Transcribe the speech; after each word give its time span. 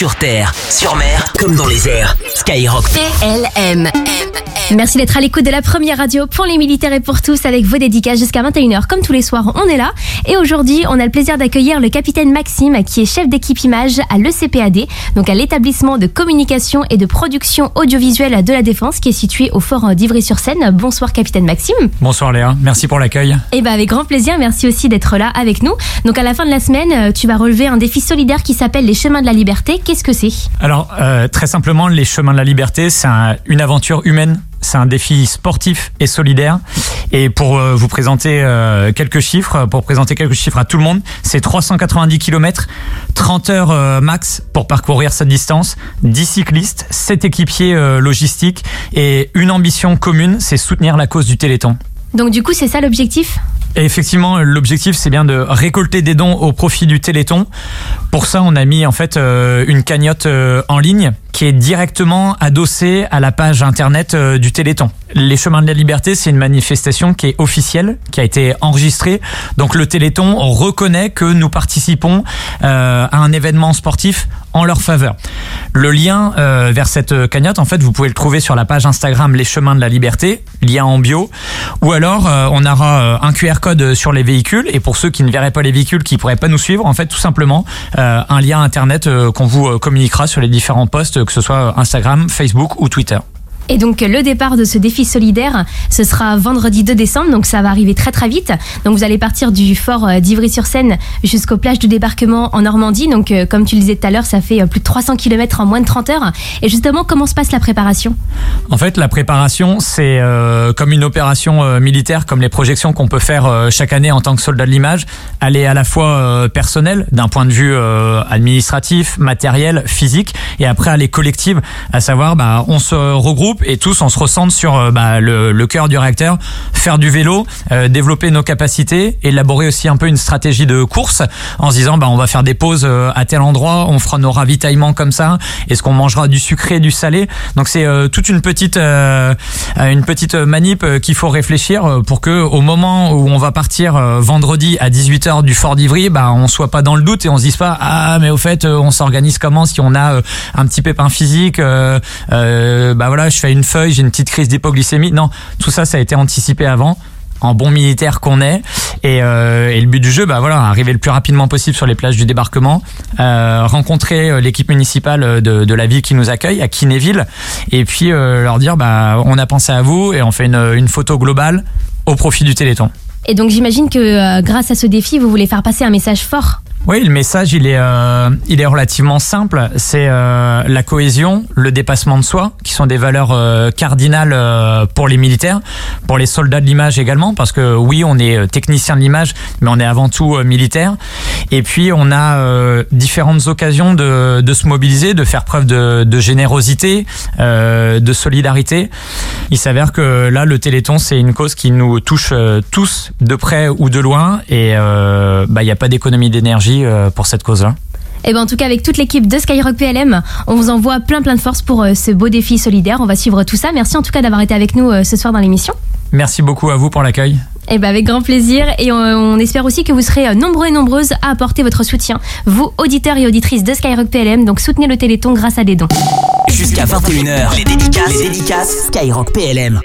sur 0.00 0.16
terre, 0.16 0.54
sur 0.70 0.96
mer, 0.96 1.30
comme 1.38 1.54
dans 1.54 1.66
les 1.66 1.86
airs. 1.86 2.16
Skyrock. 2.34 2.86
PLM. 3.20 3.90
Merci 4.74 4.98
d'être 4.98 5.16
à 5.16 5.20
l'écoute 5.20 5.44
de 5.44 5.50
la 5.50 5.62
première 5.62 5.98
radio 5.98 6.28
pour 6.28 6.44
les 6.44 6.56
militaires 6.56 6.92
et 6.92 7.00
pour 7.00 7.22
tous 7.22 7.44
avec 7.44 7.64
vos 7.64 7.76
dédicaces 7.76 8.20
jusqu'à 8.20 8.40
21h. 8.40 8.86
Comme 8.86 9.00
tous 9.00 9.12
les 9.12 9.20
soirs, 9.20 9.52
on 9.56 9.68
est 9.68 9.76
là. 9.76 9.90
Et 10.26 10.36
aujourd'hui, 10.36 10.84
on 10.88 11.00
a 11.00 11.04
le 11.04 11.10
plaisir 11.10 11.38
d'accueillir 11.38 11.80
le 11.80 11.88
capitaine 11.88 12.32
Maxime 12.32 12.84
qui 12.84 13.00
est 13.00 13.04
chef 13.04 13.28
d'équipe 13.28 13.58
image 13.64 14.00
à 14.08 14.16
l'ECPAD, 14.16 14.86
donc 15.16 15.28
à 15.28 15.34
l'établissement 15.34 15.98
de 15.98 16.06
communication 16.06 16.82
et 16.88 16.96
de 16.96 17.04
production 17.04 17.72
audiovisuelle 17.74 18.44
de 18.44 18.52
la 18.52 18.62
Défense 18.62 19.00
qui 19.00 19.08
est 19.08 19.12
situé 19.12 19.50
au 19.52 19.58
fort 19.58 19.94
d'Ivry-sur-Seine. 19.96 20.70
Bonsoir 20.72 21.12
capitaine 21.12 21.44
Maxime. 21.44 21.74
Bonsoir 22.00 22.30
Léa, 22.30 22.54
merci 22.62 22.86
pour 22.86 23.00
l'accueil. 23.00 23.36
Et 23.50 23.62
ben 23.62 23.72
avec 23.72 23.88
grand 23.88 24.04
plaisir, 24.04 24.38
merci 24.38 24.68
aussi 24.68 24.88
d'être 24.88 25.18
là 25.18 25.30
avec 25.34 25.64
nous. 25.64 25.74
Donc 26.04 26.16
à 26.16 26.22
la 26.22 26.32
fin 26.32 26.46
de 26.46 26.50
la 26.50 26.60
semaine, 26.60 27.12
tu 27.12 27.26
vas 27.26 27.36
relever 27.36 27.66
un 27.66 27.76
défi 27.76 28.00
solidaire 28.00 28.44
qui 28.44 28.54
s'appelle 28.54 28.86
les 28.86 28.94
chemins 28.94 29.20
de 29.20 29.26
la 29.26 29.32
liberté. 29.32 29.80
Qu'est-ce 29.90 30.04
que 30.04 30.12
c'est? 30.12 30.30
Alors 30.60 30.86
euh, 31.00 31.26
très 31.26 31.48
simplement, 31.48 31.88
les 31.88 32.04
chemins 32.04 32.30
de 32.30 32.36
la 32.36 32.44
liberté, 32.44 32.90
c'est 32.90 33.08
un- 33.08 33.34
une 33.46 33.60
aventure 33.60 34.02
humaine 34.04 34.40
c'est 34.60 34.76
un 34.78 34.86
défi 34.86 35.26
sportif 35.26 35.90
et 36.00 36.06
solidaire. 36.06 36.60
Et 37.10 37.28
pour 37.30 37.58
euh, 37.58 37.74
vous 37.74 37.88
présenter 37.88 38.40
euh, 38.42 38.92
quelques 38.92 39.18
chiffres, 39.18 39.64
pour 39.66 39.82
présenter 39.82 40.14
quelques 40.14 40.34
chiffres 40.34 40.58
à 40.58 40.64
tout 40.66 40.76
le 40.76 40.84
monde, 40.84 41.00
c'est 41.24 41.40
390 41.40 42.18
km, 42.20 42.68
30 43.14 43.50
heures 43.50 43.70
euh, 43.72 44.00
max 44.00 44.42
pour 44.52 44.68
parcourir 44.68 45.12
cette 45.12 45.26
distance, 45.28 45.76
10 46.02 46.24
cyclistes, 46.28 46.86
7 46.90 47.24
équipiers 47.24 47.74
logistiques 48.00 48.62
et 48.94 49.30
une 49.34 49.50
ambition 49.50 49.96
commune, 49.96 50.38
c'est 50.38 50.56
soutenir 50.58 50.96
la 50.98 51.08
cause 51.08 51.26
du 51.26 51.36
Téléthon. 51.36 51.76
Donc 52.14 52.30
du 52.30 52.42
coup, 52.44 52.52
c'est 52.52 52.68
ça 52.68 52.80
l'objectif? 52.80 53.38
Effectivement, 53.76 54.40
l'objectif, 54.40 54.96
c'est 54.96 55.10
bien 55.10 55.24
de 55.24 55.34
récolter 55.34 56.02
des 56.02 56.14
dons 56.14 56.32
au 56.32 56.52
profit 56.52 56.86
du 56.86 57.00
Téléthon. 57.00 57.46
Pour 58.10 58.26
ça, 58.26 58.42
on 58.42 58.56
a 58.56 58.64
mis 58.64 58.84
en 58.84 58.92
fait 58.92 59.16
euh, 59.16 59.64
une 59.68 59.84
cagnotte 59.84 60.26
euh, 60.26 60.62
en 60.68 60.80
ligne 60.80 61.12
qui 61.32 61.44
est 61.44 61.52
directement 61.52 62.34
adossée 62.40 63.06
à 63.12 63.20
la 63.20 63.30
page 63.30 63.62
internet 63.62 64.14
euh, 64.14 64.38
du 64.38 64.50
Téléthon. 64.50 64.90
Les 65.14 65.36
Chemins 65.36 65.62
de 65.62 65.68
la 65.68 65.72
Liberté, 65.72 66.16
c'est 66.16 66.30
une 66.30 66.36
manifestation 66.36 67.14
qui 67.14 67.28
est 67.28 67.34
officielle, 67.38 67.98
qui 68.10 68.20
a 68.20 68.24
été 68.24 68.54
enregistrée. 68.60 69.20
Donc 69.56 69.76
le 69.76 69.86
Téléthon 69.86 70.36
reconnaît 70.36 71.10
que 71.10 71.24
nous 71.24 71.48
participons 71.48 72.24
à 72.60 73.16
un 73.16 73.32
événement 73.32 73.72
sportif 73.72 74.28
en 74.52 74.64
leur 74.64 74.82
faveur. 74.82 75.16
Le 75.72 75.90
lien 75.92 76.32
euh, 76.36 76.72
vers 76.74 76.88
cette 76.88 77.28
cagnotte, 77.28 77.58
en 77.58 77.64
fait, 77.64 77.82
vous 77.82 77.92
pouvez 77.92 78.08
le 78.08 78.14
trouver 78.14 78.40
sur 78.40 78.54
la 78.54 78.64
page 78.64 78.86
Instagram 78.86 79.34
Les 79.34 79.44
Chemins 79.44 79.74
de 79.74 79.80
la 79.80 79.88
Liberté, 79.88 80.42
lien 80.62 80.84
en 80.84 80.98
bio, 80.98 81.30
ou 81.82 81.92
alors 81.92 82.26
euh, 82.26 82.48
on 82.50 82.64
aura 82.64 83.00
euh, 83.00 83.18
un 83.22 83.32
QR 83.32 83.60
code 83.60 83.94
sur 83.94 84.12
les 84.12 84.22
véhicules 84.22 84.68
et 84.72 84.80
pour 84.80 84.96
ceux 84.96 85.10
qui 85.10 85.22
ne 85.22 85.30
verraient 85.30 85.50
pas 85.50 85.62
les 85.62 85.72
véhicules, 85.72 86.02
qui 86.02 86.18
pourraient 86.18 86.36
pas 86.36 86.48
nous 86.48 86.58
suivre, 86.58 86.86
en 86.86 86.94
fait, 86.94 87.06
tout 87.06 87.18
simplement 87.18 87.64
un 87.96 88.40
lien 88.40 88.62
internet 88.62 89.08
qu'on 89.34 89.46
vous 89.46 89.78
communiquera 89.78 90.26
sur 90.26 90.40
les 90.40 90.48
différents 90.48 90.86
posts, 90.86 91.24
que 91.24 91.32
ce 91.32 91.40
soit 91.40 91.78
Instagram, 91.78 92.28
Facebook 92.28 92.80
ou 92.80 92.88
Twitter. 92.88 93.18
Et 93.70 93.78
donc 93.78 94.00
le 94.00 94.24
départ 94.24 94.56
de 94.56 94.64
ce 94.64 94.78
défi 94.78 95.04
solidaire, 95.04 95.64
ce 95.90 96.02
sera 96.02 96.36
vendredi 96.36 96.82
2 96.82 96.96
décembre, 96.96 97.30
donc 97.30 97.46
ça 97.46 97.62
va 97.62 97.68
arriver 97.70 97.94
très 97.94 98.10
très 98.10 98.28
vite. 98.28 98.52
Donc 98.84 98.96
vous 98.96 99.04
allez 99.04 99.16
partir 99.16 99.52
du 99.52 99.76
fort 99.76 100.08
euh, 100.08 100.18
d'Ivry-sur-Seine 100.18 100.98
jusqu'aux 101.22 101.56
plages 101.56 101.78
du 101.78 101.86
débarquement 101.86 102.50
en 102.52 102.62
Normandie. 102.62 103.06
Donc 103.06 103.30
euh, 103.30 103.46
comme 103.46 103.64
tu 103.64 103.76
le 103.76 103.82
disais 103.82 103.94
tout 103.94 104.08
à 104.08 104.10
l'heure, 104.10 104.26
ça 104.26 104.40
fait 104.40 104.60
euh, 104.60 104.66
plus 104.66 104.80
de 104.80 104.84
300 104.84 105.14
km 105.14 105.60
en 105.60 105.66
moins 105.66 105.80
de 105.80 105.86
30 105.86 106.10
heures. 106.10 106.32
Et 106.62 106.68
justement, 106.68 107.04
comment 107.04 107.26
se 107.26 107.34
passe 107.34 107.52
la 107.52 107.60
préparation? 107.60 108.16
En 108.70 108.76
fait, 108.76 108.96
la 108.96 109.06
préparation, 109.06 109.78
c'est 109.78 110.20
comme 110.76 110.92
une 110.92 111.04
opération 111.04 111.80
militaire, 111.80 112.26
comme 112.26 112.40
les 112.40 112.48
projections 112.48 112.92
qu'on 112.92 113.08
peut 113.08 113.18
faire 113.18 113.68
chaque 113.70 113.92
année 113.92 114.12
en 114.12 114.20
tant 114.20 114.36
que 114.36 114.42
soldat 114.42 114.66
de 114.66 114.70
l'image. 114.70 115.06
Elle 115.40 115.56
est 115.56 115.66
à 115.66 115.74
la 115.74 115.84
fois 115.84 116.48
personnelle, 116.52 117.06
d'un 117.12 117.28
point 117.28 117.44
de 117.44 117.50
vue 117.50 117.74
administratif, 118.28 119.18
matériel, 119.18 119.82
physique, 119.86 120.34
et 120.58 120.66
après 120.66 120.90
elle 120.92 121.02
est 121.02 121.08
collective, 121.08 121.60
à 121.92 122.00
savoir, 122.00 122.36
bah, 122.36 122.64
on 122.68 122.78
se 122.78 122.94
regroupe 122.94 123.59
et 123.64 123.76
tous 123.76 124.02
on 124.02 124.08
se 124.08 124.18
recentre 124.18 124.52
sur 124.52 124.76
euh, 124.76 124.90
bah, 124.90 125.20
le, 125.20 125.66
cœur 125.66 125.88
du 125.88 125.98
réacteur, 125.98 126.38
faire 126.72 126.98
du 126.98 127.10
vélo, 127.10 127.46
euh, 127.70 127.88
développer 127.88 128.30
nos 128.30 128.42
capacités, 128.42 129.18
élaborer 129.22 129.68
aussi 129.68 129.88
un 129.88 129.96
peu 129.96 130.08
une 130.08 130.16
stratégie 130.16 130.66
de 130.66 130.82
course 130.84 131.22
en 131.58 131.70
se 131.70 131.76
disant, 131.76 131.98
bah, 131.98 132.08
on 132.08 132.16
va 132.16 132.26
faire 132.26 132.42
des 132.42 132.54
pauses 132.54 132.84
euh, 132.84 133.10
à 133.14 133.24
tel 133.24 133.40
endroit, 133.40 133.86
on 133.88 133.98
fera 133.98 134.18
nos 134.18 134.32
ravitaillements 134.32 134.92
comme 134.92 135.12
ça, 135.12 135.38
est-ce 135.68 135.82
qu'on 135.82 135.92
mangera 135.92 136.28
du 136.28 136.38
sucré, 136.38 136.80
du 136.80 136.90
salé? 136.90 137.28
Donc 137.56 137.68
c'est 137.68 137.86
toute 138.10 138.28
une 138.28 138.40
petite, 138.40 138.76
une 138.76 140.04
petite 140.04 140.34
manip 140.34 140.84
qu'il 141.00 141.14
faut 141.14 141.28
réfléchir 141.28 142.00
pour 142.06 142.20
que 142.20 142.40
au 142.40 142.60
moment 142.60 143.12
où 143.12 143.28
on 143.28 143.38
va 143.38 143.52
partir 143.52 143.94
vendredi 144.20 144.76
à 144.80 144.90
18h 144.90 145.42
du 145.42 145.54
Fort 145.54 145.76
d'Ivry, 145.76 146.10
bah, 146.10 146.32
on 146.32 146.48
soit 146.48 146.70
pas 146.70 146.82
dans 146.82 146.96
le 146.96 147.02
doute 147.02 147.24
et 147.24 147.28
on 147.28 147.38
se 147.38 147.42
dise 147.42 147.56
pas, 147.56 147.76
ah 147.80 148.18
mais 148.20 148.30
au 148.30 148.36
fait, 148.36 148.64
on 148.64 148.90
s'organise 148.90 149.38
comment 149.38 149.66
si 149.66 149.80
on 149.80 149.94
a 149.94 150.20
un 150.54 150.66
petit 150.66 150.82
pépin 150.82 151.08
physique, 151.08 151.60
bah 151.60 152.00
voilà, 152.28 153.30
une 153.52 153.64
feuille, 153.64 153.92
j'ai 153.92 154.02
une 154.02 154.10
petite 154.10 154.30
crise 154.30 154.48
d'hypoglycémie. 154.48 155.12
Non, 155.12 155.30
tout 155.58 155.70
ça, 155.70 155.84
ça 155.84 155.98
a 155.98 156.00
été 156.00 156.14
anticipé 156.14 156.66
avant 156.66 156.96
en 157.40 157.54
bon 157.54 157.70
militaire 157.70 158.20
qu'on 158.20 158.40
est 158.40 158.62
et, 159.02 159.22
euh, 159.22 159.70
et 159.70 159.80
le 159.80 159.86
but 159.86 160.00
du 160.00 160.10
jeu 160.10 160.26
bah 160.26 160.40
voilà 160.40 160.60
arriver 160.60 160.92
le 160.92 160.98
plus 160.98 161.10
rapidement 161.10 161.48
possible 161.48 161.76
sur 161.76 161.86
les 161.86 161.94
plages 161.94 162.16
du 162.16 162.26
débarquement 162.26 162.82
euh, 163.18 163.66
rencontrer 163.66 164.30
euh, 164.30 164.40
l'équipe 164.40 164.68
municipale 164.68 165.40
de, 165.40 165.74
la 165.74 165.86
ville 165.86 166.02
qui 166.02 166.14
nous 166.14 166.28
accueille 166.28 166.60
à 166.60 166.68
Kinéville 166.68 167.26
et 167.72 167.84
puis 167.84 168.10
leur 168.10 168.58
dire 168.58 168.76
bah 168.76 169.22
on 169.24 169.38
a 169.38 169.46
pensé 169.46 169.72
à 169.72 169.82
vous 169.82 170.12
et 170.12 170.20
on 170.20 170.32
fait 170.32 170.46
une, 170.46 170.88
photo 170.88 171.18
globale 171.18 171.64
au 172.06 172.16
profit 172.16 172.44
du 172.44 172.54
Téléthon 172.54 172.90
Et 173.26 173.34
donc 173.34 173.50
j'imagine 173.50 173.88
que 173.88 174.42
grâce 174.42 174.70
à 174.70 174.74
ce 174.74 174.86
défi, 174.86 175.18
vous 175.18 175.30
voulez 175.30 175.46
faire 175.46 175.62
passer 175.62 175.84
un 175.84 175.90
message 175.90 176.20
fort. 176.20 176.60
Oui, 176.86 177.04
le 177.04 177.10
message, 177.10 177.52
il 177.52 177.66
est, 177.66 177.76
euh, 177.76 178.30
il 178.48 178.60
est 178.60 178.66
relativement 178.66 179.18
simple. 179.18 179.68
C'est 179.76 180.08
euh, 180.08 180.62
la 180.66 180.82
cohésion, 180.82 181.44
le 181.54 181.70
dépassement 181.72 182.16
de 182.16 182.24
soi, 182.24 182.52
qui 182.64 182.72
sont 182.72 182.86
des 182.86 182.96
valeurs 182.96 183.32
euh, 183.32 183.70
cardinales 183.70 184.32
euh, 184.32 184.86
pour 184.86 185.06
les 185.06 185.18
militaires, 185.18 185.60
pour 186.08 186.16
les 186.16 186.24
soldats 186.24 186.60
de 186.60 186.66
l'image 186.66 186.98
également, 186.98 187.34
parce 187.34 187.52
que 187.52 187.76
oui, 187.76 188.02
on 188.02 188.16
est 188.18 188.36
euh, 188.36 188.46
technicien 188.46 188.96
de 188.96 189.02
l'image, 189.02 189.34
mais 189.60 189.68
on 189.70 189.78
est 189.78 189.84
avant 189.84 190.08
tout 190.08 190.36
euh, 190.36 190.42
militaire. 190.42 190.96
Et 191.50 191.62
puis, 191.62 191.92
on 191.92 192.10
a 192.12 192.38
euh, 192.38 192.84
différentes 192.92 193.46
occasions 193.46 193.94
de, 193.94 194.40
de 194.40 194.54
se 194.54 194.66
mobiliser, 194.66 195.14
de 195.14 195.24
faire 195.24 195.44
preuve 195.44 195.66
de, 195.66 196.04
de 196.04 196.20
générosité, 196.20 197.06
euh, 197.38 198.00
de 198.00 198.12
solidarité. 198.12 198.90
Il 199.50 199.58
s'avère 199.58 199.92
que 199.92 200.28
là, 200.28 200.44
le 200.44 200.58
Téléthon, 200.58 200.98
c'est 200.98 201.18
une 201.18 201.34
cause 201.34 201.54
qui 201.54 201.70
nous 201.70 202.00
touche 202.00 202.30
euh, 202.32 202.60
tous 202.70 203.12
de 203.20 203.36
près 203.36 203.68
ou 203.68 203.90
de 203.90 204.00
loin, 204.00 204.40
et 204.48 204.72
euh, 204.74 205.46
bah, 205.48 205.62
il 205.62 205.66
n'y 205.66 205.70
a 205.72 205.76
pas 205.76 205.88
d'économie 205.88 206.30
d'énergie 206.30 206.84
pour 207.14 207.26
cette 207.26 207.42
cause-là. 207.42 207.74
Et 208.24 208.34
ben 208.34 208.40
en 208.42 208.46
tout 208.46 208.56
cas 208.56 208.66
avec 208.66 208.82
toute 208.82 208.98
l'équipe 208.98 209.26
de 209.26 209.38
Skyrock 209.38 209.76
PLM, 209.76 210.22
on 210.46 210.54
vous 210.54 210.68
envoie 210.68 211.00
plein 211.00 211.22
plein 211.22 211.34
de 211.34 211.40
force 211.40 211.62
pour 211.62 211.86
ce 211.94 212.10
beau 212.10 212.28
défi 212.28 212.58
solidaire. 212.58 212.98
On 213.00 213.06
va 213.06 213.16
suivre 213.16 213.44
tout 213.44 213.56
ça. 213.56 213.72
Merci 213.72 213.96
en 213.96 214.02
tout 214.02 214.12
cas 214.12 214.20
d'avoir 214.20 214.42
été 214.42 214.52
avec 214.52 214.74
nous 214.76 214.92
ce 215.04 215.16
soir 215.16 215.32
dans 215.32 215.38
l'émission. 215.38 215.72
Merci 216.12 216.42
beaucoup 216.42 216.70
à 216.70 216.76
vous 216.76 216.90
pour 216.90 217.02
l'accueil. 217.02 217.38
Et 217.72 217.78
ben 217.78 217.88
avec 217.88 218.04
grand 218.04 218.20
plaisir 218.20 218.66
et 218.78 218.90
on, 218.90 218.96
on 218.96 219.38
espère 219.38 219.64
aussi 219.64 219.84
que 219.84 219.92
vous 219.92 220.02
serez 220.02 220.26
euh, 220.28 220.34
nombreux 220.34 220.66
et 220.66 220.70
nombreuses 220.72 221.12
à 221.22 221.30
apporter 221.30 221.62
votre 221.62 221.84
soutien, 221.84 222.18
vous 222.44 222.72
auditeurs 222.78 223.16
et 223.16 223.26
auditrices 223.26 223.62
de 223.62 223.74
Skyrock 223.74 224.08
PLM. 224.08 224.44
Donc 224.44 224.58
soutenez 224.58 224.88
le 224.88 224.96
Téléthon 224.96 225.32
grâce 225.32 225.56
à 225.56 225.64
des 225.64 225.76
dons. 225.76 225.88
Jusqu'à 226.48 226.84
21h, 226.84 227.56
les 227.56 227.64
dédicaces, 227.64 228.18
les 228.18 228.28
dédicaces 228.28 228.86
Skyrock 228.88 229.32
PLM. 229.32 229.80